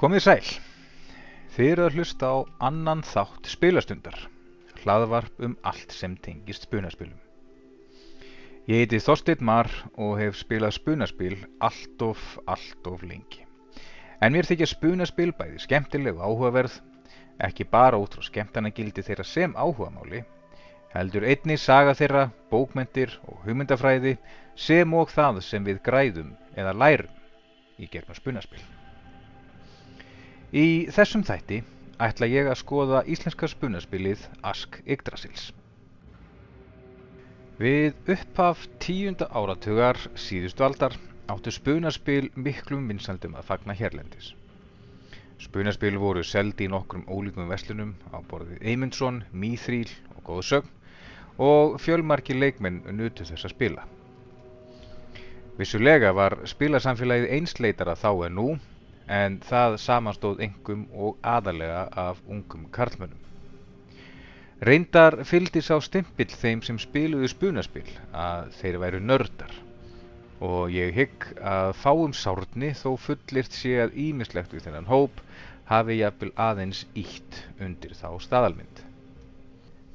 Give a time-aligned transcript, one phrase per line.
[0.00, 0.46] Komið sæl.
[1.52, 2.36] Þið eru að hlusta á
[2.70, 4.16] annan þátt spilastundar,
[4.80, 7.18] hlaðvarp um allt sem tengist spunaspilum.
[8.64, 9.68] Ég heiti Þorsteinn Mar
[10.00, 13.44] og hef spilað spunaspil allt of, allt of lengi.
[14.24, 16.80] En mér þykja spunaspil bæði skemmtileg og áhugaverð,
[17.44, 20.24] ekki bara út frá skemmtanagildi þeirra sem áhugamáli,
[20.96, 24.16] heldur einni saga þeirra, bókmentir og hugmyndafræði
[24.56, 27.24] sem og það sem við græðum eða lærum
[27.76, 28.64] í gegnum spunaspil.
[30.50, 31.60] Í þessum þætti
[32.02, 35.52] ætla ég að skoða íslenska spunaspilið Ask Yggdrasils.
[37.60, 40.96] Við upphaf tíunda áratugar síðustu aldar
[41.30, 44.32] áttu spunaspil miklum vinsaldum að fagna hérlendis.
[45.38, 50.74] Spunaspil voru seld í nokkrum ólíkum veslunum á borðið Eymundsson, Mýþríl og Góðsögn
[51.38, 53.86] og fjölmarki leikmenn nutu þess að spila.
[55.62, 58.48] Vissulega var spilasamfélagið einsleitara þá en nú
[59.10, 63.18] en það samanstóð engum og aðalega af ungum karlmönnum.
[64.60, 69.54] Reyndar fylgdi sá stimpill þeim sem spiluðu spunaspil að þeir væru nördar
[70.40, 75.22] og ég hygg að fáum sárni þó fullirt sé að ímislegt við þennan hóp
[75.70, 78.84] hafi jafnvel aðeins ítt undir þá staðalmynd.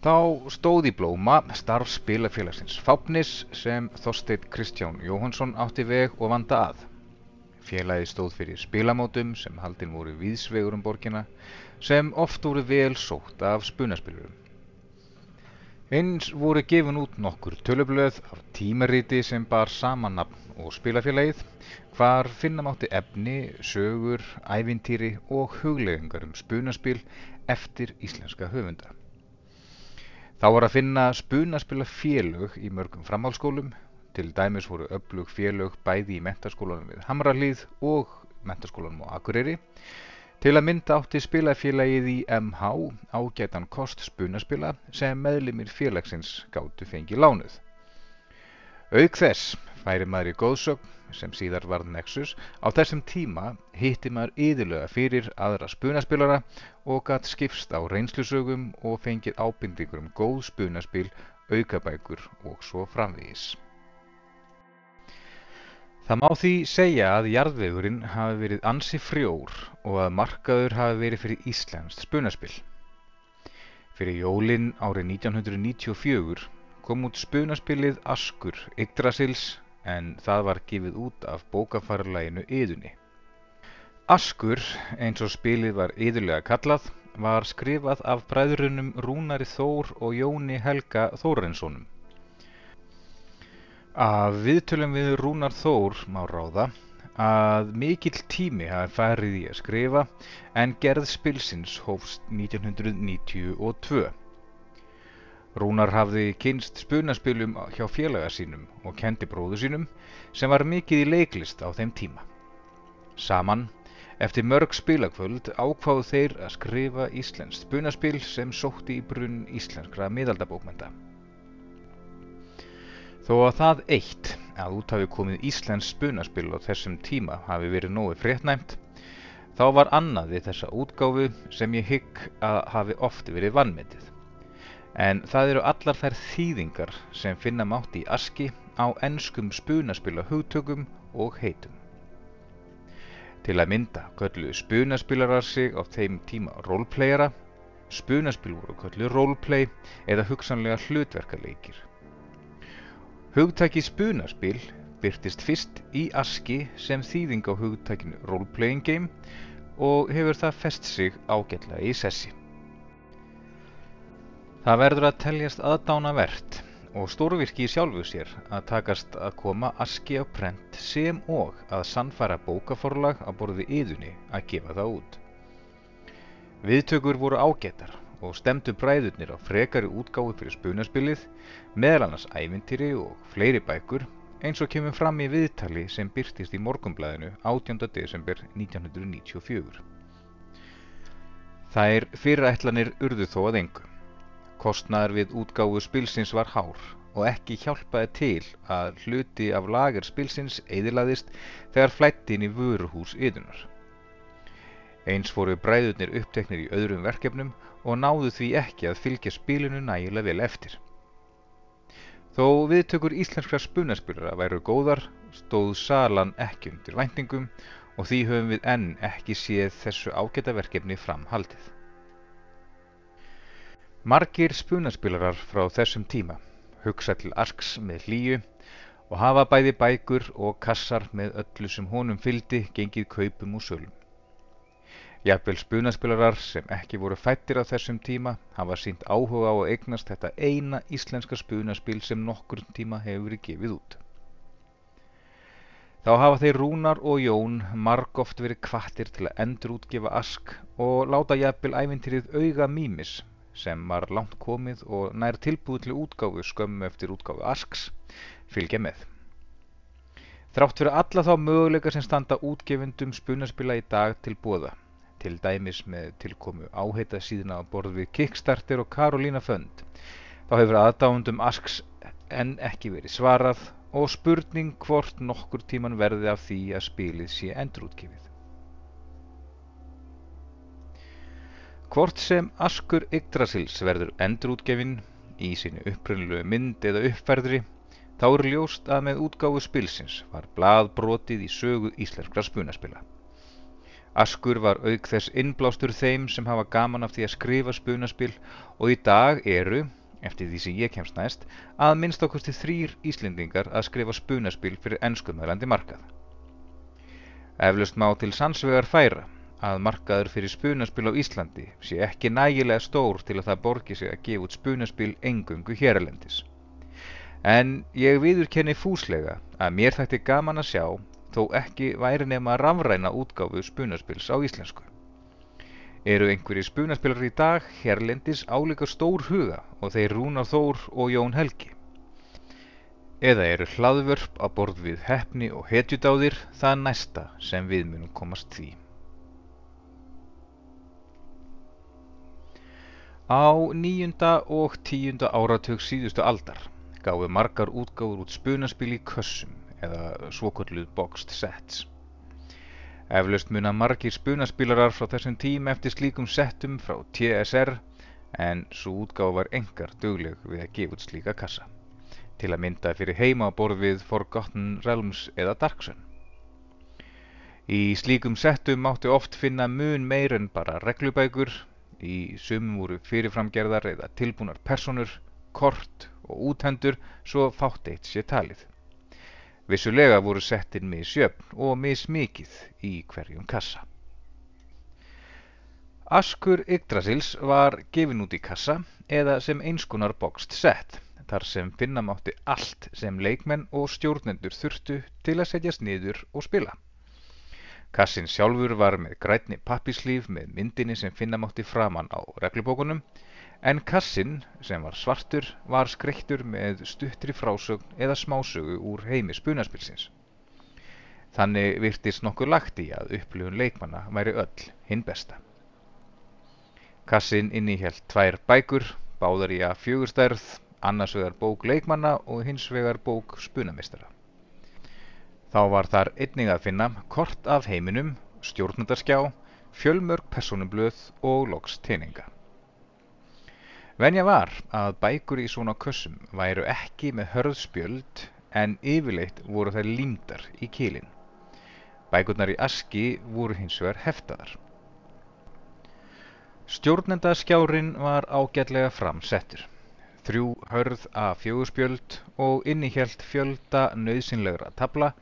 [0.06, 6.60] Þá stóð í blóma starf spilafélagsins Fápnis sem Þorsteinn Kristján Jóhansson átti veg og vanda
[6.68, 6.84] að.
[7.66, 11.24] Félagi stóð fyrir spilamótum sem haldin voru víðsvegur um borgina
[11.88, 14.36] sem oft voru vel sótt af spunaspilurum.
[15.90, 21.42] Eins voru gefin út nokkur tölublöð af tímariti sem bar saman nafn og spilafélagið
[21.98, 27.02] hvar finna mátti efni, sögur, ævintýri og huglegingar um spunaspil
[27.50, 28.94] eftir íslenska höfunda.
[30.38, 33.74] Þá var að finna spunaspila félög í mörgum framhalskólum,
[34.16, 38.12] til dæmis voru öflug félög bæði í mentaskólanum við Hamralíð og
[38.48, 39.58] mentaskólanum á Akureyri.
[40.44, 42.72] Til að mynda átti spilafélagið í MH
[43.18, 47.56] ágætan kost spunaspila sem meðlimir félagsins gáttu fengið lánuð.
[48.94, 54.36] Auk þess færi maður í góðsögn sem síðar varð Nexus á þessum tíma hitti maður
[54.48, 56.40] yðurlega fyrir aðra spunaspilara
[56.86, 61.08] og gatt skipst á reynslusögum og fengið ábyrningur um góð spunaspil,
[61.50, 63.54] aukabækur og svo framvegis.
[66.06, 69.54] Það má því segja að jarðvegurinn hafi verið ansi frjór
[69.90, 72.52] og að markaður hafi verið fyrir íslenskt spunaspil.
[73.98, 76.44] Fyrir jólin árið 1994
[76.86, 79.48] kom út spunaspilið Askur Yggdrasils
[79.96, 82.94] en það var gefið út af bókafarlæginu Yðunni.
[84.06, 84.62] Askur,
[85.02, 91.10] eins og spilið var yðurlega kallað, var skrifað af bræðrunum Rúnari Þór og Jóni Helga
[91.18, 91.88] Þórensonum.
[93.96, 96.66] Af viðtölum við Rúnar Þór má ráða
[97.26, 100.02] að mikill tími hafi farið í að skrifa
[100.60, 104.04] en gerð spilsins hófst 1992.
[105.64, 109.88] Rúnar hafði kynst spunaspilum hjá félaga sínum og kendi bróðu sínum
[110.34, 112.28] sem var mikið í leiklist á þeim tíma.
[113.16, 113.70] Saman,
[114.20, 120.92] eftir mörg spilakvöld ákváðu þeir að skrifa íslenskt spunaspil sem sótti í brunn íslenskra miðaldabókmenta.
[123.26, 124.28] Þó að það eitt
[124.62, 128.76] að út hafi komið Íslands spunaspil á þessum tíma hafi verið nógu fréttnæmt,
[129.58, 131.24] þá var annað við þessa útgáfu
[131.60, 134.12] sem ég hygg að hafi oft verið vannmetið.
[135.08, 140.86] En það eru allar þær þýðingar sem finna mátt í aski á enskum spunaspila hugtökum
[141.14, 141.74] og heitum.
[143.42, 147.32] Til að mynda kölluðu spunaspilarar sig á þeim tíma roleplayera,
[147.90, 149.68] spunaspil voru kölluðu roleplay
[150.06, 151.85] eða hugsanlega hlutverkaleikir.
[153.36, 154.62] Hugtæki spunaspil
[155.04, 159.10] byrtist fyrst í aski sem þýðing á hugtækinu Role-Playing Game
[159.76, 162.32] og hefur það fest sig ágætlega í sessi.
[164.64, 166.62] Það verður að teljast aðdánavert
[166.96, 171.84] og stórvirki í sjálfu sér að takast að koma aski á prent sem og að
[171.92, 175.20] sannfæra bókaforlag á borði yðunni að gefa það út.
[176.64, 181.26] Viðtökur voru ágættar og stemdu bræðurnir á frekari útgáfi fyrir spunaspilið,
[181.76, 184.06] meðal annars ævintýri og fleiri bækur
[184.46, 187.80] eins og kemur fram í viðtali sem byrtist í morgumblæðinu 18.
[187.96, 189.80] desember 1994.
[191.76, 193.88] Þær fyrirætlanir urðu þó að engu.
[194.62, 196.80] Kostnaðar við útgáfu spilsins var hár
[197.16, 201.32] og ekki hjálpaði til að hluti af lager spilsins eðilaðist
[201.74, 203.66] þegar flætti inn í vöruhús yðunar.
[205.10, 207.54] Eins fóru bræðurnir uppteknir í öðrum verkefnum
[207.86, 210.76] og náðu því ekki að fylgja spilinu nægilega vel eftir.
[212.36, 215.06] Þó viðtökur íslenskra spunaspilara væru góðar
[215.36, 217.46] stóð salan ekki undir væntingum
[217.96, 221.70] og því höfum við enn ekki séð þessu ágæta verkefni framhaldið.
[224.04, 226.36] Margir spunaspilarar frá þessum tíma
[226.86, 228.42] hugsa til Arks með hlýju
[229.10, 233.94] og hafa bæði bækur og kassar með öllu sem honum fyldi gengið kaupum og sölum.
[235.26, 240.12] Jafnvel spunaspilarar sem ekki voru fættir á þessum tíma hafa sínt áhuga á að eignast
[240.12, 243.96] þetta eina íslenska spunaspil sem nokkur tíma hefur verið gefið út.
[246.06, 247.58] Þá hafa þeir Rúnar og Jón
[247.88, 253.16] margóft verið kvattir til að endurútgefa Ask og láta jafnvel ævintýrið auga Mímis
[253.58, 257.90] sem var langt komið og nær tilbúið til útgáfu skömmu eftir útgáfu Asks
[258.46, 259.02] fylgja með.
[260.54, 264.76] Þrátt fyrir alla þá möguleika sem standa útgefundum spunaspila í dag til bóða,
[265.26, 269.82] til dæmis með tilkomu áheita síðuna á borð við Kickstarter og Carolina Fund,
[270.50, 271.82] þá hefur aðdáundum Asks
[272.30, 273.64] enn ekki verið svarað
[273.96, 278.32] og spurning hvort nokkur tíman verði af því að spilið sé endurútgefið.
[281.96, 284.98] Hvort sem Askur Yggdrasils verður endurútgefin
[285.40, 287.62] í sínu upprönnulegu mynd eða uppferðri
[288.20, 293.00] þá er ljóst að með útgáfu spilsins var blað brotið í sögu íslenskra spunaspila.
[294.16, 298.32] Askur var auk þess innblástur þeim sem hafa gaman af því að skrifa spunaspil
[298.80, 299.82] og í dag eru,
[300.24, 301.44] eftir því sem ég kemst næst,
[301.78, 306.00] að minnst okkusti þrýr Íslendingar að skrifa spunaspil fyrir ennskumælandi markað.
[307.68, 309.26] Eflaust má til sannsvegar færa
[309.64, 314.14] að markaður fyrir spunaspil á Íslandi sé ekki nægilega stór til að það borgi sig
[314.14, 316.40] að gefa út spunaspil engungu héralendis.
[317.44, 320.86] En ég viðurkenni fúslega að mér þætti gaman að sjá
[321.36, 324.84] þó ekki væri nema rafræna útgáfu spunaspils á íslensku.
[326.06, 331.34] Eru einhverji spunaspilar í dag hérlendis álíka stór huga og þeir Rúnar Þór og Jón
[331.34, 331.72] Helgi?
[333.26, 338.54] Eða eru hlaðvörp á borð við hefni og hetjudáðir það næsta sem við munum komast
[338.54, 338.70] því?
[343.26, 346.60] Á nýjunda og tíunda áratug síðustu aldar
[347.02, 351.86] gáðu margar útgáður út spunaspil í kössum eða svokölluð boxed sets.
[353.10, 357.78] Eflaust muna margir spunaspilarar frá þessum tím eftir slíkum settum frá TSR
[358.50, 361.70] en svo útgáð var engar dögleg við að gefa út slíka kassa
[362.42, 366.02] til að mynda fyrir heima á borð við Forgotten Realms eða Darksun.
[367.66, 371.50] Í slíkum settum mátti oft finna mun meir en bara reglubækur,
[372.02, 375.10] í sumum voru fyrirframgerðar eða tilbúnar personur,
[375.56, 378.66] kort og úthendur svo fátt eitt sé talið.
[379.68, 382.52] Vissulega voru settin misjöfn og mismikið
[382.86, 383.82] í hverjum kassa.
[386.20, 388.76] Askur Yggdrasils var gefin út í kassa
[389.20, 391.00] eða sem einskonar boxed set,
[391.32, 396.46] þar sem finna mátti allt sem leikmenn og stjórnendur þurftu til að setjast niður og
[396.46, 396.76] spila.
[397.96, 403.02] Kassin sjálfur var með grætni pappislíf með myndinni sem finna mátti framann á reglubókunum
[403.66, 410.12] en kassin, sem var svartur, var skreittur með stuttri frásögn eða smásögu úr heimi spunaspilsins.
[411.34, 415.40] Þannig virtist nokkur lagt í að upplifun leikmanna væri öll hinn besta.
[417.10, 418.86] Kassin innihjælt tvær bækur,
[419.20, 420.46] báðar í að fjögurstærð,
[420.86, 424.12] annars vegar bók leikmanna og hins vegar bók spunamistara.
[425.50, 428.14] Þá var þar einnig að finna kort af heiminum,
[428.46, 429.20] stjórnundarskjá,
[429.74, 432.30] fjölmörg personublöð og loks teininga.
[433.96, 438.24] Venja var að bækur í svona kössum væru ekki með hörðspjöld
[438.62, 441.08] en yfirleitt voru þær límdar í kílin.
[442.12, 443.04] Bækurnar í aski
[443.38, 444.52] voru hins vegar heftaðar.
[446.76, 449.64] Stjórnendaskjárin var ágætlega framsettur.
[450.28, 455.14] Þrjú hörð af fjögurspjöld og innihjælt fjölda nöðsynlegra tabla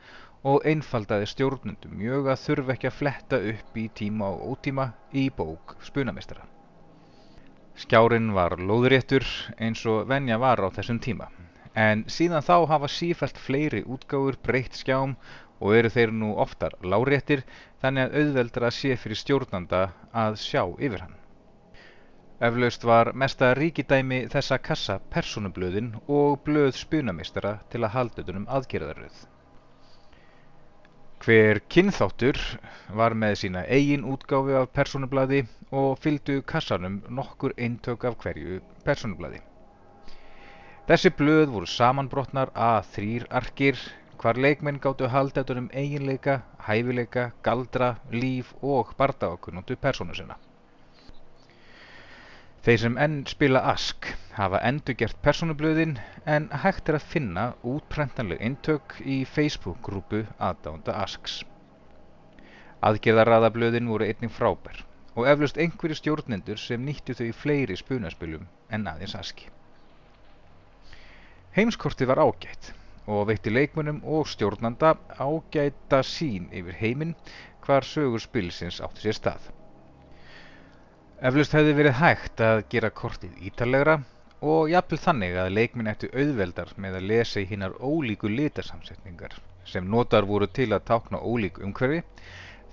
[0.41, 5.27] og einfaldaði stjórnendum mjög að þurfa ekki að fletta upp í tíma og ótíma í
[5.29, 6.47] bók spunamestara.
[7.81, 9.23] Skjárin var lóðréttur
[9.57, 11.25] eins og venja var á þessum tíma,
[11.85, 15.15] en síðan þá hafa sífælt fleiri útgáfur breytt skjám
[15.59, 17.41] og eru þeir nú oftar láréttir
[17.81, 19.81] þannig að auðveldra sé fyrir stjórnanda
[20.25, 21.17] að sjá yfir hann.
[22.43, 29.17] Eflaust var mesta ríkidæmi þessa kassa persónublöðin og blöð spunamistara til að halda utanum aðgerðaröð.
[31.23, 32.35] Hver kynþáttur
[32.99, 35.37] var með sína eigin útgáfi af persónublaði
[35.81, 39.39] og fylgdu kassanum nokkur eintök af hverju persónublaði.
[40.89, 43.79] Þessi blöð voru samanbrotnar að þrýr arkir
[44.19, 50.35] hvar leikmenn gáttu halda utanum eiginleika, hæfileika, galdra, líf og bardaokunnútu persónu sinna.
[52.63, 54.05] Þeir sem enn spila Ask
[54.37, 55.97] hafa endurgert persónublöðin
[56.35, 61.41] en hægt er að finna útprentanleg eintök í Facebook-grúpu aðdánda Asks.
[62.89, 64.79] Aðgerðarraðablöðin voru einnig frábær
[65.19, 68.45] og eflaust einhverju stjórnendur sem nýttu þau í fleiri spunaspilum
[68.77, 69.49] en aðeins aski.
[71.57, 72.69] Heimskortið var ágætt
[73.11, 77.11] og veitti leikmönnum og stjórnanda ágæta sín yfir heiminn
[77.67, 79.51] hvar sögur spilsins átti sér stað.
[81.23, 83.97] Eflaust hefði verið hægt að gera kortið ítalegra
[84.53, 89.37] og jafnvel þannig að leikminn ættu auðveldar með að lesa í hinnar ólíku litarsamsetningar
[89.73, 92.01] sem notar voru til að tákna ólík umhverfi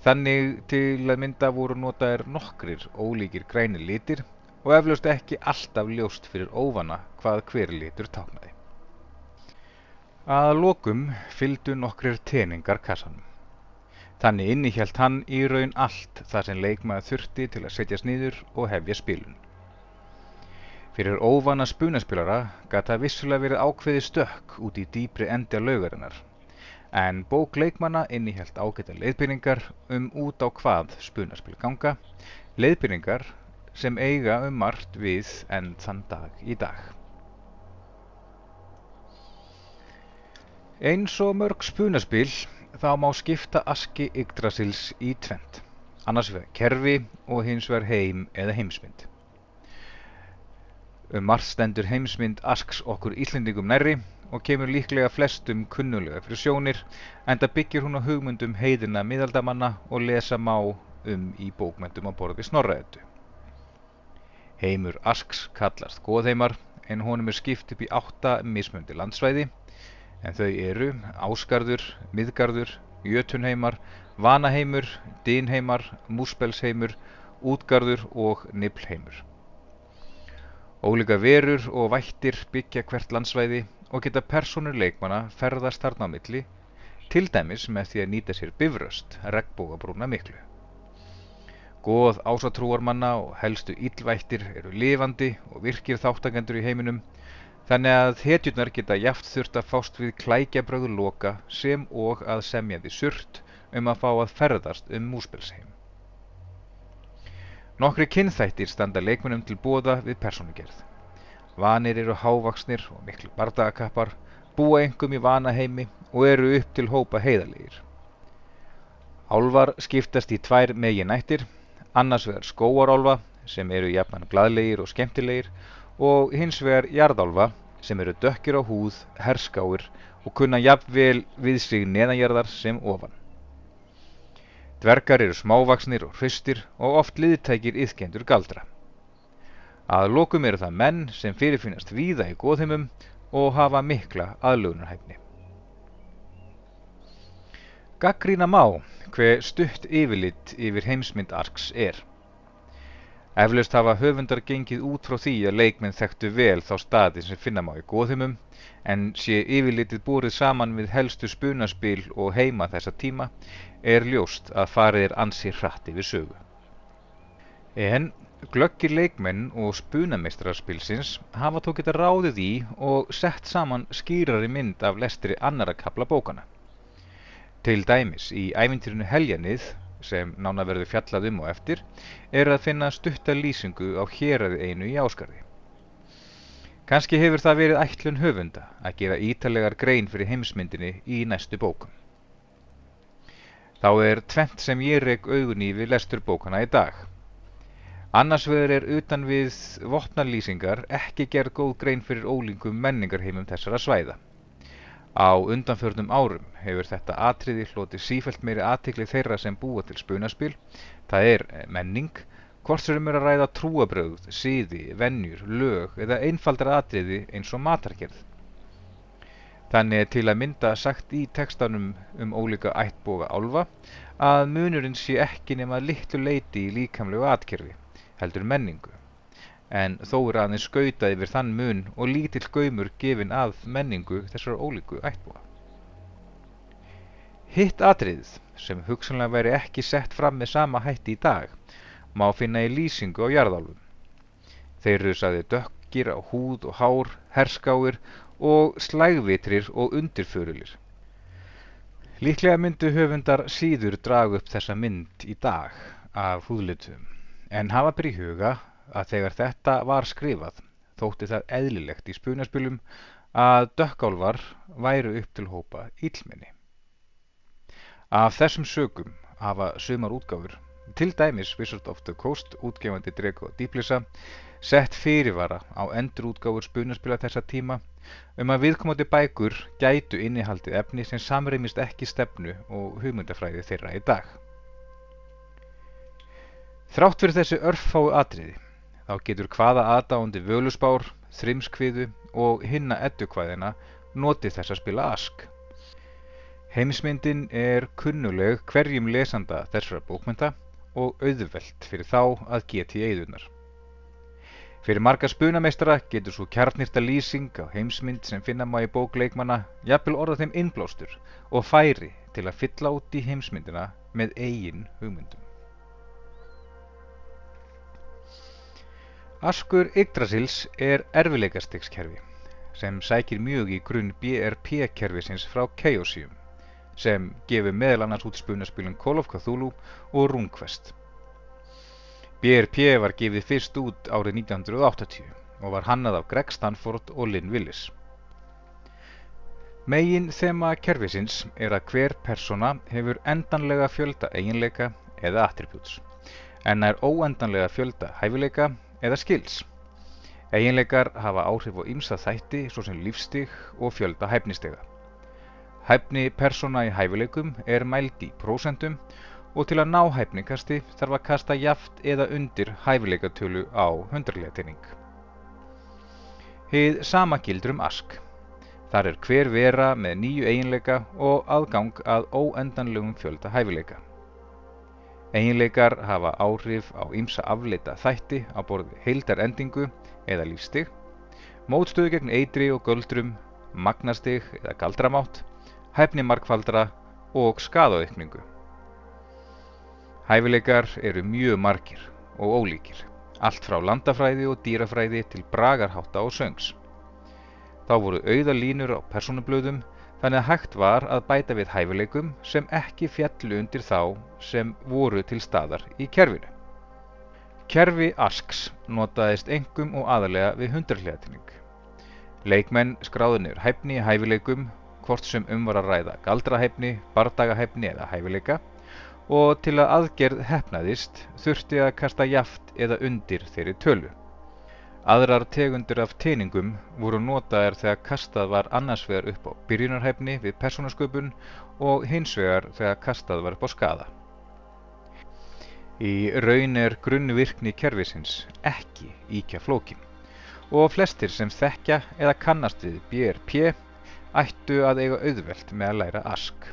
[0.01, 4.23] Þannig til að mynda voru notaðir nokkrir ólíkir grænir litir
[4.63, 8.49] og eflaust ekki alltaf ljóst fyrir óvana hvað hver litur táknaði.
[10.25, 11.03] Að lokum
[11.37, 13.21] fylgdu nokkrir teningar kassanum.
[14.21, 18.67] Þannig innihjælt hann í raun allt það sem leikmaður þurfti til að setjast niður og
[18.69, 19.37] hefja spilun.
[20.93, 26.19] Fyrir óvana spunaspilara gata vissulega verið ákveði stökk út í dýpri endi að laugarinnar
[27.01, 29.63] en bók leikmanna innihjalt ágæta leiðbyrningar
[29.95, 31.95] um út á hvað spunaspil ganga,
[32.59, 33.23] leiðbyrningar
[33.73, 36.81] sem eiga um margt við enn þann dag í dag.
[40.81, 42.27] Eins og mörg spunaspil
[42.81, 45.59] þá má skipta aski Yggdrasils í tvent,
[46.09, 46.95] annars vegar kerfi
[47.27, 49.03] og hins vegar heim eða heimsmynd.
[51.13, 53.99] Um margt stendur heimsmynd asks okkur Íslendingum nærri
[54.31, 56.81] og kemur líklega flestum kunnulega fyrir sjónir
[57.29, 62.47] enda byggir hún á hugmyndum heiðina miðaldamanna og lesa má um í bókmyndum á borði
[62.49, 63.05] Snorraðetu.
[64.63, 66.57] Heimur Asks kallast Góðheimar
[66.89, 69.51] en honum er skipt upp í átta mismundi landsvæði
[70.23, 70.91] en þau eru
[71.27, 73.79] Ásgarður, Miðgarður, Jötunheimar,
[74.21, 74.85] Vanaheimur,
[75.25, 76.95] Dinheimar, Múspelsheimur,
[77.41, 79.23] Útgarður og Niblheimur.
[80.81, 86.45] Ólíka verur og vættir byggja hvert landsvæði og geta persónur leikmanna ferðast þarna á milli,
[87.11, 90.37] til dæmis með því að nýta sér bifröst, regnbógabrúna miklu.
[91.81, 97.01] Góð ásatrúarmanna og helstu ílvættir eru lifandi og virkir þáttakendur í heiminum,
[97.69, 102.79] þannig að hetjurnar geta jaft þurft að fást við klækjabröðu loka sem og að semja
[102.83, 103.41] því surt
[103.77, 105.67] um að fá að ferðast um múspelsheim.
[107.81, 110.75] Nokkri kynþættir standa leikmunum til bóða við persónugerð.
[111.57, 114.11] Vanir eru hávaksnir og miklu bardagakappar,
[114.55, 117.73] búa engum í vanaheimi og eru upp til hópa heiðalegir.
[119.31, 121.45] Álvar skiptast í tvær meginættir,
[121.95, 125.49] annars vegar skóarálfa sem eru jafnan gladlegir og skemmtilegir
[126.01, 127.51] og hins vegar jarðálfa
[127.85, 129.85] sem eru dökkir á húð, herskáir
[130.25, 133.13] og kunna jafnvel við sig neðanjarðar sem ofan.
[134.81, 138.65] Dvergar eru smávaksnir og hraustir og oft liðtækir yðkendur galdra.
[139.85, 142.87] Að lokum eru það menn sem fyrirfinnast víða í góðheimum
[143.31, 145.17] og hafa mikla aðlugunarhæfni.
[148.01, 148.81] Gaggrína má
[149.13, 151.99] hver stutt yfirlitt yfir heimsmynd Arks er.
[153.39, 157.61] Eflaust hafa höfundar gengið út frá því að leikminn þekktu vel þá staði sem finna
[157.63, 158.33] má í góðheimum
[158.93, 163.29] en sé yfirlitið búrið saman við helstu spunaspil og heima þessa tíma
[163.95, 166.35] er ljóst að farið er ansið hratt yfir sögu.
[167.75, 168.11] En
[168.49, 172.51] Glöggir leikmenn og spunameistrarspilsins hafa þó geta ráðið í
[172.91, 176.41] og sett saman skýrari mynd af lestri annara kapla bókana.
[177.61, 179.67] Til dæmis í ævintýrinu Heljanið,
[180.05, 181.83] sem nána verður fjallað um og eftir,
[182.31, 185.41] er að finna stutta lýsingu á héræði einu í áskarði.
[186.91, 191.93] Kanski hefur það verið ætlun höfunda að gefa ítalegar grein fyrir heimsmyndinni í næstu bókum.
[193.81, 196.93] Þá er tvent sem ég reg augun í við lestur bókana í dag.
[198.11, 199.55] Annars vegar er utan við
[199.93, 204.17] vopnarlýsingar ekki gerð góð grein fyrir ólíkum menningarheimum þessara svæða.
[205.11, 210.53] Á undanförnum árum hefur þetta atriði hloti sífælt meiri aðtikli þeirra sem búa til spunaspil,
[211.11, 212.11] það er menning,
[212.63, 218.21] hvort sem er að ræða trúabröð, síði, vennjur, lög eða einfaldra atriði eins og matargerð.
[219.71, 223.65] Þannig er til að mynda sagt í tekstanum um ólíka ættboga álfa
[224.29, 227.75] að munurinn sé ekki nema litlu leiti í líkamlegu atkerfi
[228.23, 228.91] heldur menningu,
[229.71, 234.59] en þó er aðeins skautað yfir þann mun og lítill gaumur gefin að menningu þessar
[234.59, 235.39] ólíku ættbúa.
[237.51, 241.49] Hitt atriðið, sem hugsanlega væri ekki sett fram með sama hætti í dag,
[242.15, 243.79] má finna í lýsingu á jarðálfum.
[244.83, 247.99] Þeir eru saði dökkir á húð og hár, herskáir
[248.39, 250.75] og slægvitrir og undirförulir.
[252.21, 255.73] Líklega myndu höfundar síður dragu upp þessa mynd í dag
[256.13, 257.07] af húðlitum
[257.49, 258.51] en hafa í huga
[258.91, 260.61] að þegar þetta var skrifað
[261.01, 262.79] þótti það eðlilegt í spunaspilum
[263.43, 264.39] að dökkálvar
[264.85, 266.51] væru upp til hópa íllminni.
[268.11, 270.57] Af þessum sögum hafa sumar útgáfur,
[270.99, 274.01] til dæmis Wizard of the Coast, útgefandi Drego Dýplisa,
[274.61, 277.79] sett fyrirvara á endurútgáfur spunaspila þessa tíma
[278.37, 284.03] um að viðkomandi bækur gætu innihaldið efni sem samreimist ekki stefnu og hugmyndafræði þeirra í
[284.05, 284.27] dag.
[286.91, 288.57] Þrátt fyrir þessi örffáu atriði
[289.11, 291.03] þá getur hvaða aðdáandi völusbár,
[291.35, 292.05] þrimskviðu
[292.39, 293.73] og hinna eddukvæðina
[294.15, 295.47] notið þess að spila ask.
[296.71, 300.53] Heimsmyndin er kunnuleg hverjum lesanda þessara bókmynda
[300.95, 303.43] og auðvelt fyrir þá að geti eidunar.
[304.81, 310.17] Fyrir marga spunameistara getur svo kjarnirta lýsing á heimsmynd sem finna má í bókleikmanna jafnvel
[310.23, 311.19] orða þeim innblástur
[311.51, 315.50] og færi til að fylla út í heimsmyndina með eigin hugmyndum.
[319.41, 322.19] Askur Yggdrasils er erfileikastegskerfi
[322.77, 326.35] sem sækir mjög í grunn BRP-kerfisins frá Chaosium
[327.03, 329.71] sem gefur meðal annars út spunaspilun Call of Cthulhu
[330.11, 330.91] og RuneQuest.
[332.43, 335.33] BRP var gefið fyrst út árið 1980
[335.63, 337.81] og var hannað af Greg Stanford og Lynn Willis.
[339.89, 345.97] Megin þema kerfisins er að hver persona hefur endanlega fjölda eiginleika eða attributes,
[346.61, 348.69] en er óendanlega fjölda hæfileika
[349.01, 349.61] eða skills.
[350.51, 354.79] Eiginleikar hafa áhrif á ymsa þætti svo sem lífstig og fjölda hæfnistega.
[355.87, 358.97] Hæfni persona í hæfileikum er mæld í prósentum
[359.55, 364.77] og til að ná hæfningkasti þarf að kasta jaft eða undir hæfileikatölu á hundrarlegatinning.
[366.71, 368.19] Hið sama gildur um ask.
[368.91, 373.97] Þar er hver vera með nýju eiginleika og aðgang að óendanlegum fjölda hæfileika.
[375.31, 379.85] Eiginleikar hafa áhrif á ýmsa afleita þætti á borði heildarendingu
[380.27, 380.89] eða lífstig,
[381.71, 383.29] mótstöðu gegn eitri og göldrum,
[383.71, 385.39] magnastig eða galdramátt,
[385.95, 386.89] hæfni markfaldra
[387.31, 388.43] og skadaukningu.
[390.27, 392.03] Hæfileikar eru mjög margir
[392.35, 392.99] og ólíkir,
[393.39, 396.73] allt frá landafræði og dýrafræði til bragarhátta og söngs.
[397.87, 399.79] Þá voru auða línur á personublöðum
[400.21, 404.17] þannig að hægt var að bæta við hæfileikum sem ekki fjallu undir þá
[404.51, 406.49] sem voru til staðar í kerfinu.
[407.71, 411.49] Kerfi ASKS notaðist engum og aðalega við hundarhliðatinning.
[412.45, 414.67] Leikmenn skráðunir hæfni í hæfileikum,
[415.05, 418.59] hvort sem um var að ræða galdrahæfni, bardagahæfni eða hæfileika
[419.31, 424.09] og til að aðgerð hefnaðist þurfti að kasta jaft eða undir þeirri tölu.
[425.01, 430.53] Aðrar tegundir af teiningum voru notaðar þegar kastað var annars vegar upp á byrjunarhæfni við
[430.61, 431.31] persónasköpun
[431.81, 434.05] og hins vegar þegar kastað var upp á skada.
[435.97, 439.09] Í raun er grunnvirkni kervisins ekki
[439.41, 440.05] íkja flókin
[440.69, 443.73] og flestir sem þekkja eða kannast við BRP
[444.37, 446.71] ættu að eiga auðvelt með að læra ask.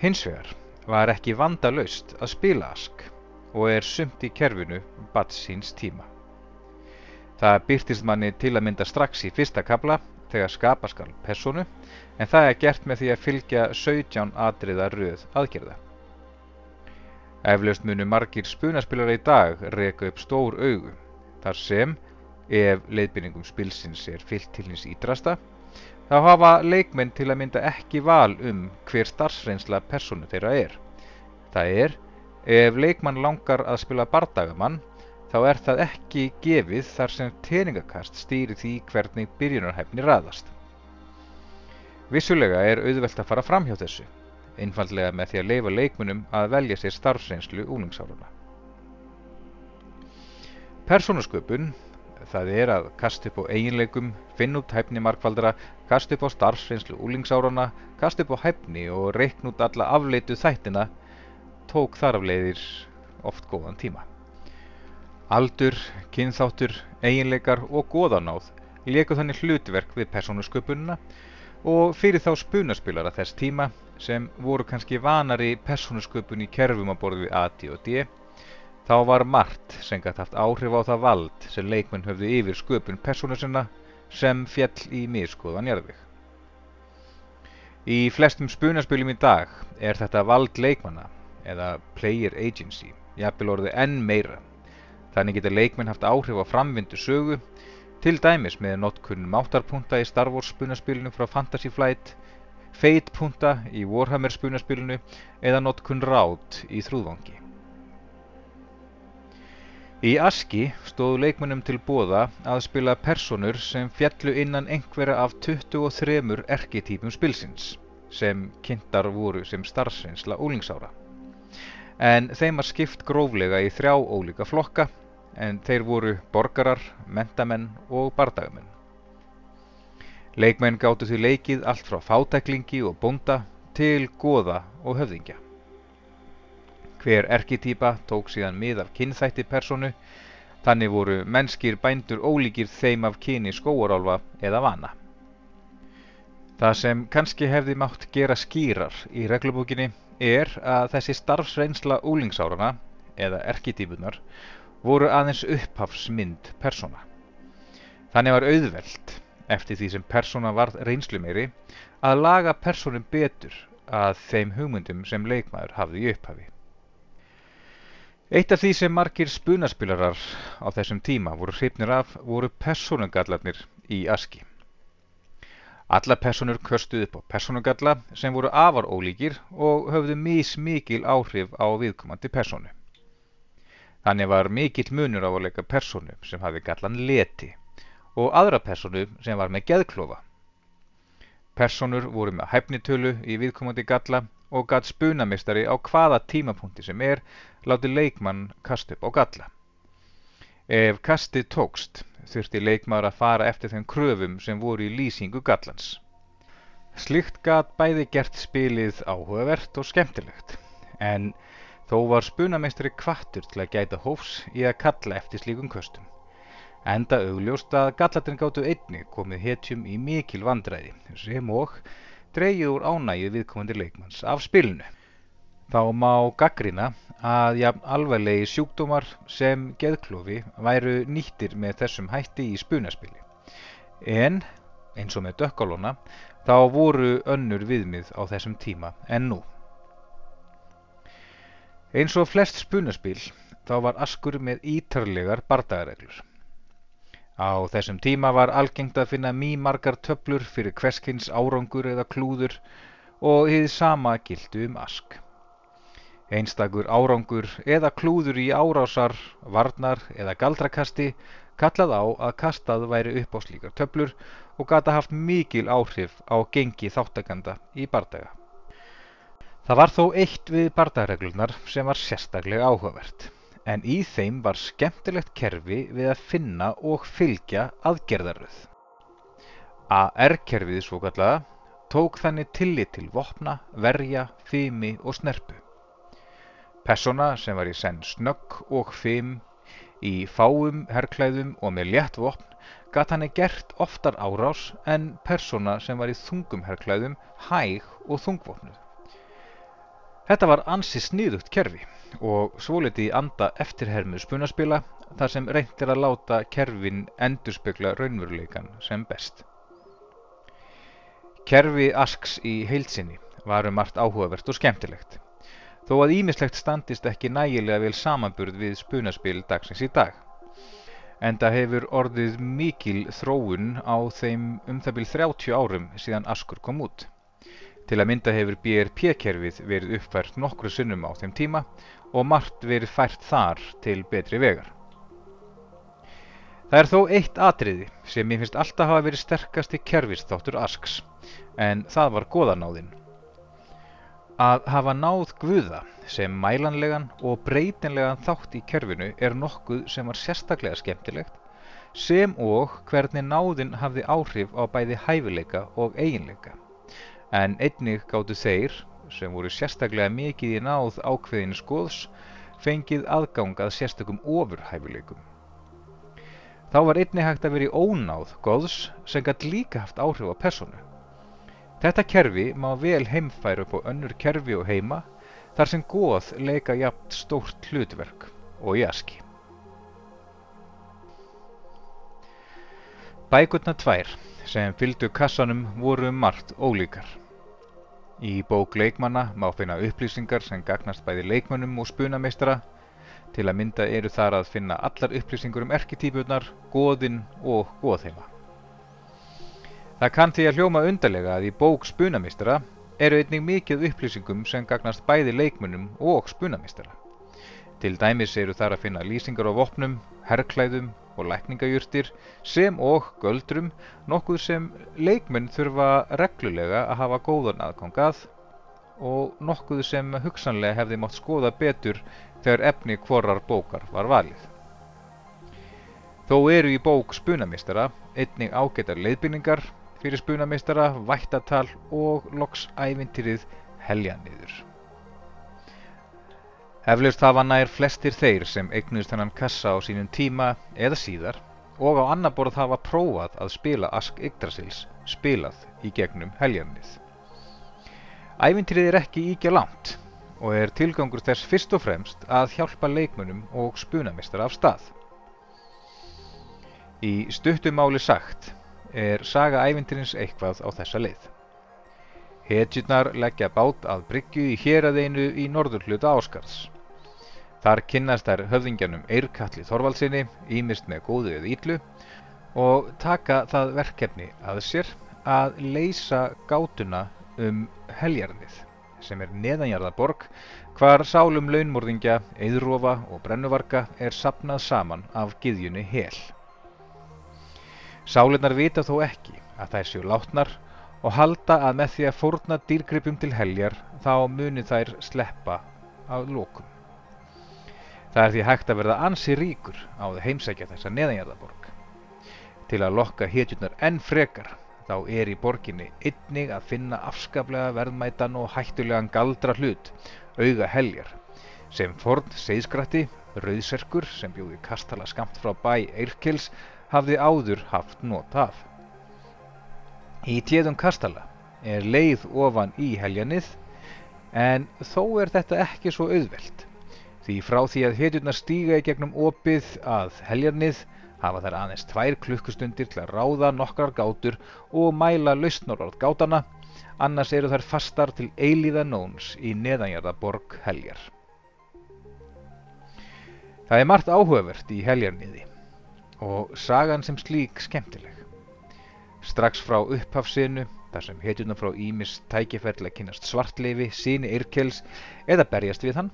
[0.00, 0.56] Hins vegar
[0.88, 3.10] var ekki vandalaust að spila ask
[3.54, 4.80] og er sumt í kerfinu
[5.14, 6.06] bats síns tíma.
[7.40, 9.98] Það byrtist manni til að mynda strax í fyrsta kabla
[10.30, 11.64] þegar skapa skal personu
[12.18, 15.76] en það er gert með því að fylgja 17 atriða röð aðgerða.
[17.54, 20.92] Eflaust munu margir spunaspilar í dag reka upp stór augu
[21.44, 21.96] þar sem,
[22.50, 25.38] ef leiðbynningum spilsins er fyllt til hins ídrasta,
[26.10, 30.72] Þá hafa leikmenn til að mynda ekki val um hver starfsreynsla personu þeirra er.
[31.54, 31.92] Það er,
[32.46, 34.80] ef leikmann langar að spila bardagamann,
[35.30, 40.46] þá er það ekki gefið þar sem teningakast stýri því hvernig byrjunarhæfni raðast.
[42.10, 44.06] Vissulega er auðvelt að fara fram hjá þessu,
[44.58, 48.26] einfallega með því að leifa leikmunum að velja sér starfsreynslu úlingsáruna.
[50.90, 51.70] Personasköpun
[52.30, 55.54] það er að kasta upp á eiginleikum, finna út hæfni markvaldara,
[55.88, 60.88] kasta upp á starfsreynslu úlingsárana, kasta upp á hæfni og reikn út alla afleitu þættina,
[61.70, 62.60] tók þar af leiðir
[63.30, 64.04] oft góðan tíma.
[65.30, 65.76] Aldur,
[66.14, 68.50] kynþáttur, eiginleikar og goðanáð
[68.90, 70.96] leku þannig hlutverk við persónusköpununa
[71.70, 77.26] og fyrir þá spunaspilara þess tíma sem voru kannski vanari persónusköpun í kerfum að borðu
[77.26, 78.06] við A, D og D
[78.90, 82.96] Þá var margt sem gætt haft áhrif á það vald sem leikmenn höfðu yfir sköpun
[82.98, 83.68] persónu sinna
[84.20, 85.94] sem fjall í miskoðan jarðvig.
[87.86, 91.06] Í flestum spunaspilum í dag er þetta vald leikmanna
[91.52, 94.38] eða player agency jafnvel orðið enn meira.
[95.14, 97.40] Þannig geta leikmenn haft áhrif á framvindu sögu
[98.04, 102.14] til dæmis með notkunn máttarpunta í Star Wars spunaspilinu frá Fantasy Flight,
[102.72, 105.00] Fate punta í Warhammer spunaspilinu
[105.42, 107.34] eða notkunn rátt í Þrúðvangi.
[110.06, 116.46] Í Aski stóðu leikmönnum til boða að spila personur sem fjallu innan einhverja af 23
[116.56, 117.74] erketýpum spilsins,
[118.08, 120.88] sem kynntar voru sem starfsreynsla úlingsára.
[122.00, 124.88] En þeim var skipt gróflega í þrjá ólíka flokka
[125.36, 128.66] en þeir voru borgarar, mentamenn og bardagamenn.
[130.40, 133.42] Leikmenn gáttu því leikið allt frá fátæklingi og bónda
[133.76, 135.36] til goða og höfðingja.
[137.04, 139.92] Hver erkitýpa tók síðan mið af kynþætti personu
[140.64, 144.90] Þannig voru mennskir bændur ólíkir þeim af kyni skóarálfa eða vana.
[146.60, 149.86] Það sem kannski hefði mátt gera skýrar í reglubókinni
[150.20, 152.74] er að þessi starfsreynsla úlingsárana,
[153.16, 154.20] eða erkitýpunar,
[154.84, 157.02] voru aðeins upphafsmynd persóna.
[158.12, 159.16] Þannig var auðveld,
[159.48, 161.48] eftir því sem persóna varð reynslu meiri,
[162.04, 163.54] að laga persónum betur
[163.86, 166.46] að þeim hugmyndum sem leikmaður hafði í upphafi.
[168.30, 170.20] Eitt af því sem margir spunaspilarar
[170.62, 173.58] á þessum tíma voru hrifnir af voru personugallarnir
[173.90, 174.44] í aski.
[175.90, 181.50] Alla personur köstuð upp á personugalla sem voru afar ólíkir og höfðu mís mikil áhrif
[181.58, 182.70] á viðkomandi personu.
[184.06, 187.48] Þannig var mikill munur á að leika personu sem hafi gallan leti
[188.14, 190.20] og aðra personu sem var með geðklofa.
[191.58, 197.24] Personur voru með hæfnitölu í viðkomandi galla og gat spunamistari á hvaða tímapunkti sem er
[197.66, 199.50] láti leikmann kasta upp á galla.
[200.70, 205.94] Ef kastið tókst þurfti leikmaður að fara eftir þeim kröfum sem voru í lýsingu gallans.
[206.96, 210.56] Slikt gat bæði gert spilið áhugavert og skemmtilegt,
[211.00, 211.32] en
[211.90, 216.04] þó var spunameistari kvattur til að gæta hófs í að kalla eftir slíkum köstum.
[216.88, 221.74] Enda augljóst að gallatin gáttu einni komið hetjum í mikil vandræði sem og
[222.36, 224.86] dreigið úr ánægið viðkomandi leikmanns af spilinu.
[225.70, 226.88] Þá má gaggrina
[227.22, 233.20] að jafn alvarlegi sjúkdómar sem geðklofi væru nýttir með þessum hætti í spunaspili.
[234.02, 234.40] En,
[234.98, 235.94] eins og með dökkalóna,
[236.48, 239.38] þá voru önnur viðmið á þessum tíma en nú.
[241.94, 243.20] Eins og flest spunaspil
[243.68, 246.18] þá var askur með ítarlegar bardagareglur.
[247.38, 252.58] Á þessum tíma var algengt að finna mýmargar töflur fyrir hverskins árangur eða klúður
[253.20, 255.20] og hið sama gildu um ask.
[256.30, 261.08] Einstakur árangur eða klúður í árásar, varnar eða galdrakasti
[261.58, 264.14] kallað á að kastað væri upp á slíkar töflur
[264.56, 268.30] og gata haft mikil áhrif á gengi þáttakanda í bardaga.
[269.66, 273.30] Það var þó eitt við bardagreglunar sem var sérstaklega áhugavert
[273.68, 278.56] en í þeim var skemmtilegt kerfi við að finna og fylgja aðgerðaröð.
[279.90, 281.42] AR-kerfið svokallaða
[281.90, 285.58] tók þannig tillit til vopna, verja, fimi og snerpu.
[286.84, 289.38] Persona sem var í senn snögg og fim
[290.06, 292.46] í fáum herrklæðum og með létt vopn
[292.94, 297.16] gat hann gert oftar árás en persona sem var í þungum herrklæðum
[297.48, 298.78] hæg og þungvopnuð.
[300.30, 301.84] Þetta var ansi sniðugt kerfi
[302.20, 304.82] og svolítið í anda eftirhermu spunaspila
[305.18, 309.44] þar sem reynt er að láta kerfin endurspegla raunveruleikan sem best.
[311.50, 315.18] Kerfi Asks í heilsinni varum margt áhugavert og skemmtilegt,
[315.90, 320.12] þó að ímislegt standist ekki nægilega vel samanburð við spunaspil dagsins í dag.
[321.20, 326.78] Enda hefur orðið mikil þróun á þeim um það byrj 30 árum síðan Askur kom
[326.86, 327.08] út.
[327.90, 331.64] Til að mynda hefur BRP-kerfið verið uppfært nokkru sunnum á þeim tíma
[332.14, 334.70] og margt verið fært þar til betri vegar.
[336.70, 341.00] Það er þó eitt atriði sem ég finnst alltaf hafa verið sterkasti kerfistáttur Asks,
[341.58, 342.99] en það var goðanáðinn.
[344.40, 350.16] Að hafa náð guða sem mælanlegan og breytinlegan þátt í kerfinu er nokkuð sem var
[350.16, 351.34] sérstaklega skemmtilegt,
[352.04, 356.54] sem og hvernig náðinn hafði áhrif á bæði hæfileika og eiginleika.
[357.36, 358.72] En einnig gáttu þeir,
[359.12, 362.06] sem voru sérstaklega mikið í náð ákveðin skoðs
[362.64, 365.20] fengið aðgang að sérstökum ofurhæfileikum.
[366.72, 370.36] Þá var einnig hægt að vera í ónáð góðs sem gæti líka haft áhrif á
[370.48, 370.86] personu.
[371.80, 375.00] Þetta kerfi má vel heimfæra upp á önnur kerfi og heima
[375.56, 378.26] þar sem góð leika jafnt stórt hlutverk
[378.60, 379.20] og í aski.
[383.30, 384.10] Bækurna tvær
[384.50, 387.06] sem fylgdu kassanum voru margt ólíkar.
[388.20, 392.58] Í bók leikmanna má finna upplýsingar sem gagnast bæði leikmönnum og spunameistara.
[393.32, 398.26] Til að mynda eru þar að finna allar upplýsingur um erketýpurnar, goðinn og goðheima.
[400.00, 402.54] Það kann því að hljóma undarlega að í bók spunameistara
[403.04, 406.94] eru einnig mikið upplýsingum sem gagnast bæði leikmönnum og spunameistara.
[407.84, 410.86] Til dæmis eru þar að finna lýsingar á vopnum, herrklæðum
[411.20, 412.08] og lækningajurtir
[412.48, 413.68] sem og göldrum
[414.08, 418.22] nokkuð sem leikmenn þurfa reglulega að hafa góðan aðgangað
[419.10, 422.00] og nokkuð sem hugsanlega hefði mátt skoða betur
[422.40, 424.48] þegar efni hvorar bókar var valið.
[426.24, 429.64] Þó eru í bók spunamistara einnig ágætar leiðbynningar
[430.00, 433.44] fyrir spunamistara, vættatal og loks ævintýrið
[433.84, 434.52] heljanniður.
[436.88, 441.36] Eflaust hafa nær flestir þeir sem eignust hennan kassa á sínum tíma eða síðar
[441.78, 446.88] og á annar borð hafa prófað að spila Ask Yggdrasils spilað í gegnum heljarnið.
[448.40, 449.98] Ævintýrið er ekki íkja langt
[450.40, 454.80] og er tilgangur þess fyrst og fremst að hjálpa leikmunum og spunamistar af stað.
[457.04, 458.54] Í stuttumáli sagt
[458.94, 461.28] er saga ævintýrins eitthvað á þessa leið.
[462.50, 466.68] Hetjurnar leggja bát að bryggju í héradeinu í norður hluta Áskarðs.
[467.62, 471.76] Þar kynnast þær höfðingjanum Eirkalli Þorvaldsinni, ímist með góðu eða íllu,
[472.58, 474.90] og taka það verkefni að sér
[475.28, 477.04] að leysa gátuna
[477.38, 477.68] um
[478.00, 478.58] heljarnið,
[479.04, 480.26] sem er neðanjarðaborg,
[480.80, 486.16] hvar sálum launmórðingja, eðrofa og brennuvarga er sapnað saman af giðjunni hel.
[488.10, 490.48] Sálinnar vita þó ekki að þær séu látnar
[491.06, 495.60] og halda að með því að fórna dýrgripum til heljar þá muni þær sleppa
[496.10, 496.66] á lókum.
[498.10, 501.68] Það er því hægt að verða ansi ríkur á að heimsækja þessa neðanjarðaborg.
[502.72, 504.50] Til að lokka hetjurnar enn frekar
[504.88, 509.92] þá er í borginni einnig að finna afskaplega verðmætan og hættulegan galdra hlut,
[510.34, 511.14] auga heljar,
[511.70, 513.06] sem forn seiðskratti,
[513.38, 516.50] rauðserkur sem bjóði kastala skamt frá bæ Eirkils
[516.90, 518.56] hafði áður haft nota af.
[520.26, 521.26] Í téðum kastala
[521.64, 523.46] er leið ofan í heljanið
[524.36, 526.66] en þó er þetta ekki svo auðvelt
[527.26, 530.80] því frá því að hetjurnar stíga í gegnum opið að heljarnið
[531.20, 534.38] hafa þær aðeins tvær klukkustundir til að ráða nokkrar gátur
[534.72, 536.42] og mæla lausnororð gátana
[536.98, 540.98] annars eru þær fastar til eilíða nóns í neðanjarðaborg heljar.
[543.68, 545.49] Það er margt áhugavert í heljarniði
[546.20, 548.16] og sagan sem slík skemmtileg.
[549.24, 554.80] Strax frá upphafsinu, þar sem hetjuna frá Ímis tækifærlega kynast svartleifi, síni Yrkels
[555.28, 556.10] eða berjast við hann,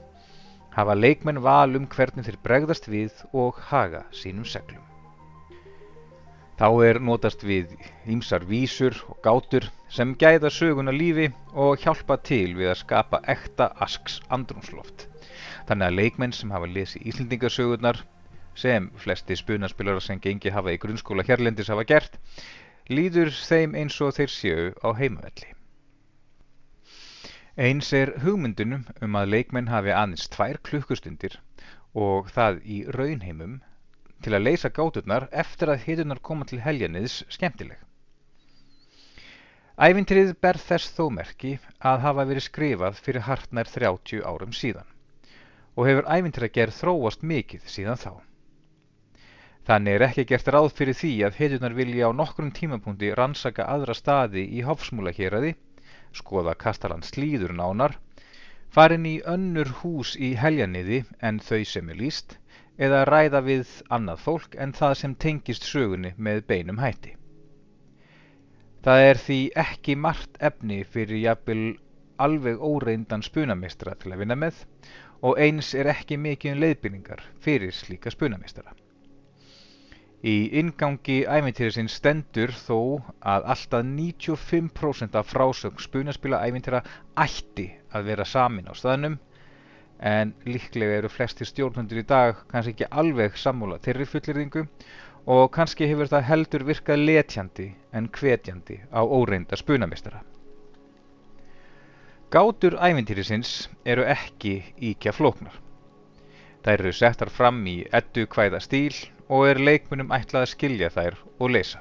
[0.77, 4.85] hafa leikmenn val um hvernig þeir bregðast við og haga sínum seglum.
[6.57, 7.73] Þá er notast við
[8.09, 13.71] ímsar vísur og gátur sem gæða söguna lífi og hjálpa til við að skapa ekta
[13.85, 15.05] asks andrumsloft.
[15.69, 18.01] Þannig að leikmenn sem hafa lesið Íslendingasögurnar,
[18.57, 22.19] sem flesti spunarspilara sem gengi hafa í grunnskóla hérlendis hafa gert,
[22.89, 25.53] líður þeim eins og þeir séu á heimavelli.
[27.57, 31.39] Eins er hugmyndunum um að leikmenn hafi aðeins tvær klukkustundir
[31.97, 33.61] og það í raunheimum
[34.25, 37.79] til að leysa gáturnar eftir að hitunar koma til heljaniðs skemmtileg.
[39.77, 44.89] Ævintrið ber þess þó merki að hafa verið skrifað fyrir hartnær 30 árum síðan
[45.77, 48.13] og hefur ævintrið að gera þróast mikið síðan þá.
[49.67, 53.97] Þannig er ekki gert ráð fyrir því að hetjurnar vilja á nokkrum tímapunkti rannsaka aðra
[53.99, 55.57] staði í Hofsmúla héræði,
[56.15, 57.97] skoða Kastalan slíður nánar,
[58.77, 61.01] farin í önnur hús í heljaniði
[61.31, 62.37] en þau sem er líst,
[62.79, 67.17] eða ræða við annað fólk en það sem tengist sögunni með beinum hætti.
[68.87, 71.63] Það er því ekki margt efni fyrir jafnvel
[72.23, 74.63] alveg óreindan spunamistra til að vinna með
[75.27, 78.77] og eins er ekki mikið um leiðbyrningar fyrir slíka spunamistara.
[80.27, 82.79] Í inngangi ævintýrisins stendur þó
[83.33, 86.81] að alltaf 95% af frásögn spunaspila ævintýra
[87.23, 89.21] ætti að vera samin á staðnum
[90.13, 94.67] en líklega eru flestir stjórnundur í dag kannski ekki alveg sammúla þeirri fullirðingu
[95.37, 100.25] og kannski hefur það heldur virkað letjandi en hvetjandi á óreinda spunamistara.
[102.35, 104.59] Gátur ævintýrisins eru ekki
[104.91, 105.55] íkja flóknar.
[106.67, 108.97] Þær eru settar fram í eddu kvæða stíl
[109.29, 111.81] og er leikmunum ætlað að skilja þær og leysa.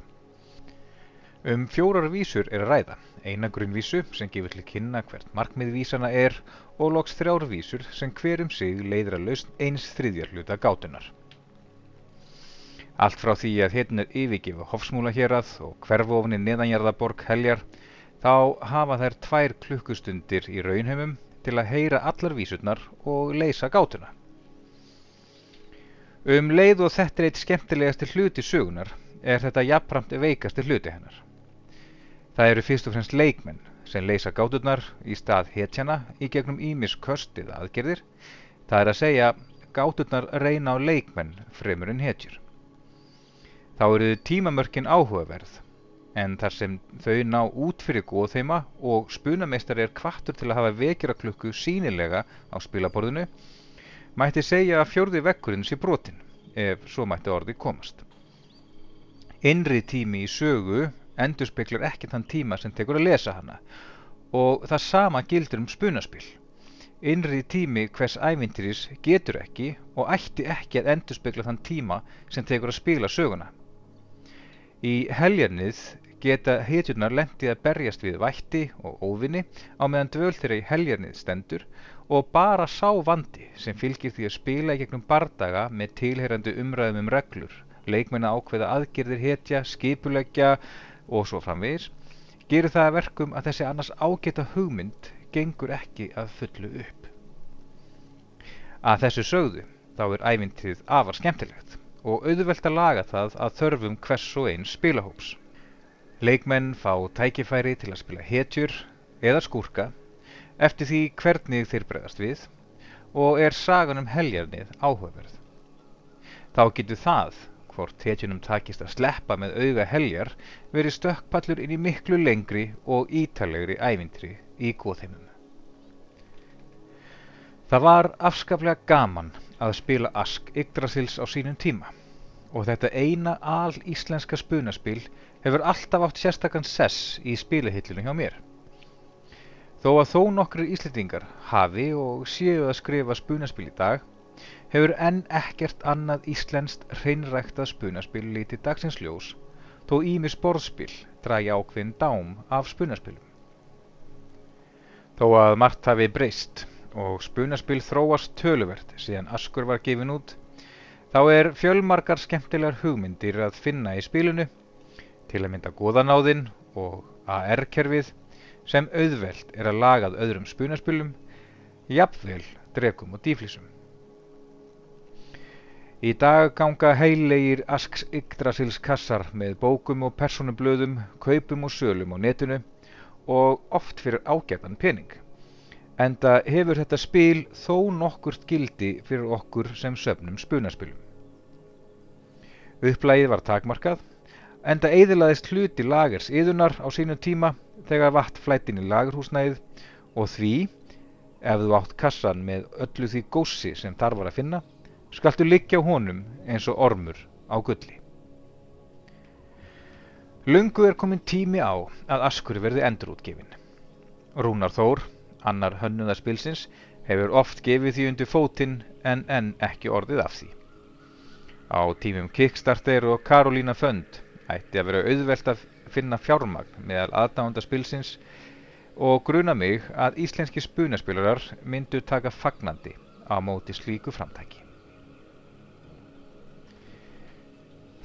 [1.46, 6.10] Um fjórar vísur er að ræða, eina grunnvísu sem gefur til kynna hvert markmið vísana
[6.10, 6.40] er
[6.80, 11.12] og loks þrjár vísur sem hver um sig leiður að lausn eins þriðjarluta gátunar.
[12.98, 17.62] Allt frá því að er yfirgefa hofsmúla hérað og hverfofni neðanjarðaborg heljar,
[18.24, 24.10] þá hafa þær tvær klukkustundir í raunheimum til að heyra allar vísurnar og leysa gátuna.
[26.26, 28.88] Um leið og þetta er eitt skemmtilegasti hluti sögunar
[29.22, 31.20] er þetta jafnframt veikasti hluti hennar.
[32.34, 36.96] Það eru fyrst og fremst leikmenn sem leysa gáturnar í stað hetjana í gegnum ímis
[36.98, 38.02] köst eða aðgerðir.
[38.66, 39.28] Það er að segja
[39.78, 42.40] gáturnar reyna á leikmenn fremur en hetjur.
[43.78, 45.60] Þá eru tímamörkin áhugaverð
[46.18, 50.74] en þar sem þau ná út fyrir góðheima og spunameistar er kvartur til að hafa
[50.82, 53.28] vekjaraklukku sínilega á spilaborðinu,
[54.16, 56.22] mætti segja að fjórði vekkurinn sé brotin,
[56.56, 58.04] ef svo mætti orði komast.
[59.46, 60.86] Innri tími í sögu
[61.22, 63.60] endur speklar ekki þann tíma sem tekur að lesa hana
[64.36, 66.24] og það sama gildur um spunaspil.
[67.06, 72.00] Innri tími hvers ævintiris getur ekki og ætti ekki að endur spekla þann tíma
[72.32, 73.52] sem tekur að spila söguna.
[74.84, 75.82] Í heljarnið
[76.24, 79.44] geta hetjurnar lendið að berjast við vætti og óvinni
[79.78, 81.68] á meðan dvöl þeirra í heljarnið stendur
[82.08, 87.06] og bara sá vandi sem fylgir því að spila í gegnum bardaga með tilherandi umræðum
[87.06, 87.54] um reglur,
[87.90, 90.52] leikmenn að ákveða aðgerðir hetja, skipuleggja
[91.10, 91.90] og svo framvegis,
[92.50, 97.10] gerir það að verkum að þessi annars ágeta hugmynd gengur ekki að fullu upp.
[98.86, 99.66] Að þessu sögðu
[99.98, 104.66] þá er ævintið afar skemmtilegt og auðvelt að laga það að þörfum hvers og einn
[104.70, 105.34] spilahóps.
[106.22, 108.74] Leikmenn fá tækifæri til að spila hetjur
[109.26, 109.90] eða skúrka
[110.58, 112.46] eftir því hvernig þeir bregðast við
[113.16, 115.36] og er sagan um heljarnið áhugaverð.
[116.56, 117.38] Þá getur það,
[117.76, 120.32] hvort hetjunum takist að sleppa með auga heljar,
[120.72, 125.26] verið stökkpallur inn í miklu lengri og ítalegri ævintri í góðheimum.
[127.66, 131.90] Það var afskaplega gaman að spila Ask Yggdrasils á sínum tíma
[132.56, 135.02] og þetta eina al íslenska spunaspil
[135.44, 138.38] hefur alltaf átt sérstakann sess í spilahillinu hjá mér.
[139.86, 144.00] Þó að þó nokkri íslendingar hafi og séu að skrifa spunaspil í dag,
[144.74, 149.28] hefur enn ekkert annað íslenskt hreinræktað spunaspil lítið dagsins ljós,
[149.86, 150.90] þó ími sporðspil
[151.28, 153.22] dragi ákveðin dám af spunaspilum.
[155.22, 156.66] Þó að margt hafi breyst
[156.98, 160.34] og spunaspil þróast töluvert síðan askur var gefin út,
[161.14, 164.50] þá er fjölmarkar skemmtilegar hugmyndir að finna í spilinu
[165.30, 168.16] til að mynda góðanáðinn og AR-kerfið
[168.66, 171.14] sem auðvelt er að lagað öðrum spunaspilum,
[171.90, 172.44] jafnvel
[172.76, 173.66] drekum og dýflísum.
[176.06, 182.18] Í dag ganga heilegir Asks Yggdrasils kassar með bókum og personublöðum, kaupum og sölum á
[182.20, 182.60] netinu
[183.26, 185.10] og oft fyrir ágætan pening.
[185.98, 191.00] Enda hefur þetta spil þó nokkurt gildi fyrir okkur sem söfnum spunaspilum.
[192.84, 194.04] Upplægið var takmarkað
[194.66, 197.54] enda eiðilaðist hluti lagers yðunar á sínum tíma
[197.90, 199.60] þegar vatn flættin í lagerhúsnæðið
[200.16, 200.54] og því,
[201.42, 204.62] ef þú átt kassan með öllu því góssi sem þar var að finna,
[205.16, 207.20] skaltu liggja á honum eins og ormur
[207.52, 208.00] á gulli.
[210.46, 211.74] Lungu er komin tími á
[212.06, 213.56] að Askur verði endurútgefin.
[214.38, 215.02] Rúnar Þór,
[215.42, 216.68] annar hönnuðarspilsins,
[217.08, 220.50] hefur oft gefið því undir fótinn en enn ekki orðið af því.
[221.74, 224.22] Á tímum Kickstarter og Karolína Fönd
[224.54, 228.16] ætti að vera auðvelt að finna fjármagn meðal aðdáðanda spilsins
[228.96, 232.96] og gruna mig að íslenski spunaspilarar myndu taka fagnandi
[233.28, 234.62] á móti slíku framtæki.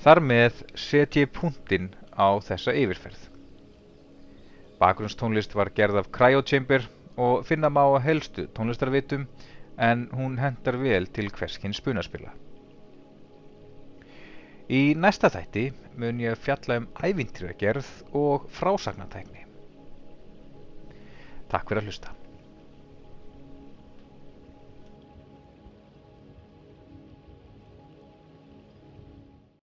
[0.00, 3.26] Þar með set ég punktinn á þessa yfirferð.
[4.80, 6.86] Bakgrunnstónlist var gerð af Cryochamber
[7.20, 9.26] og finna má að helstu tónlistarvitum
[9.76, 12.32] en hún hendar vel til hverskinn spunaspila.
[14.70, 15.64] Í næsta þætti
[15.98, 19.42] mun ég fjalla um ævintýragerð og frásagnatækni.
[21.50, 22.12] Takk fyrir að hlusta.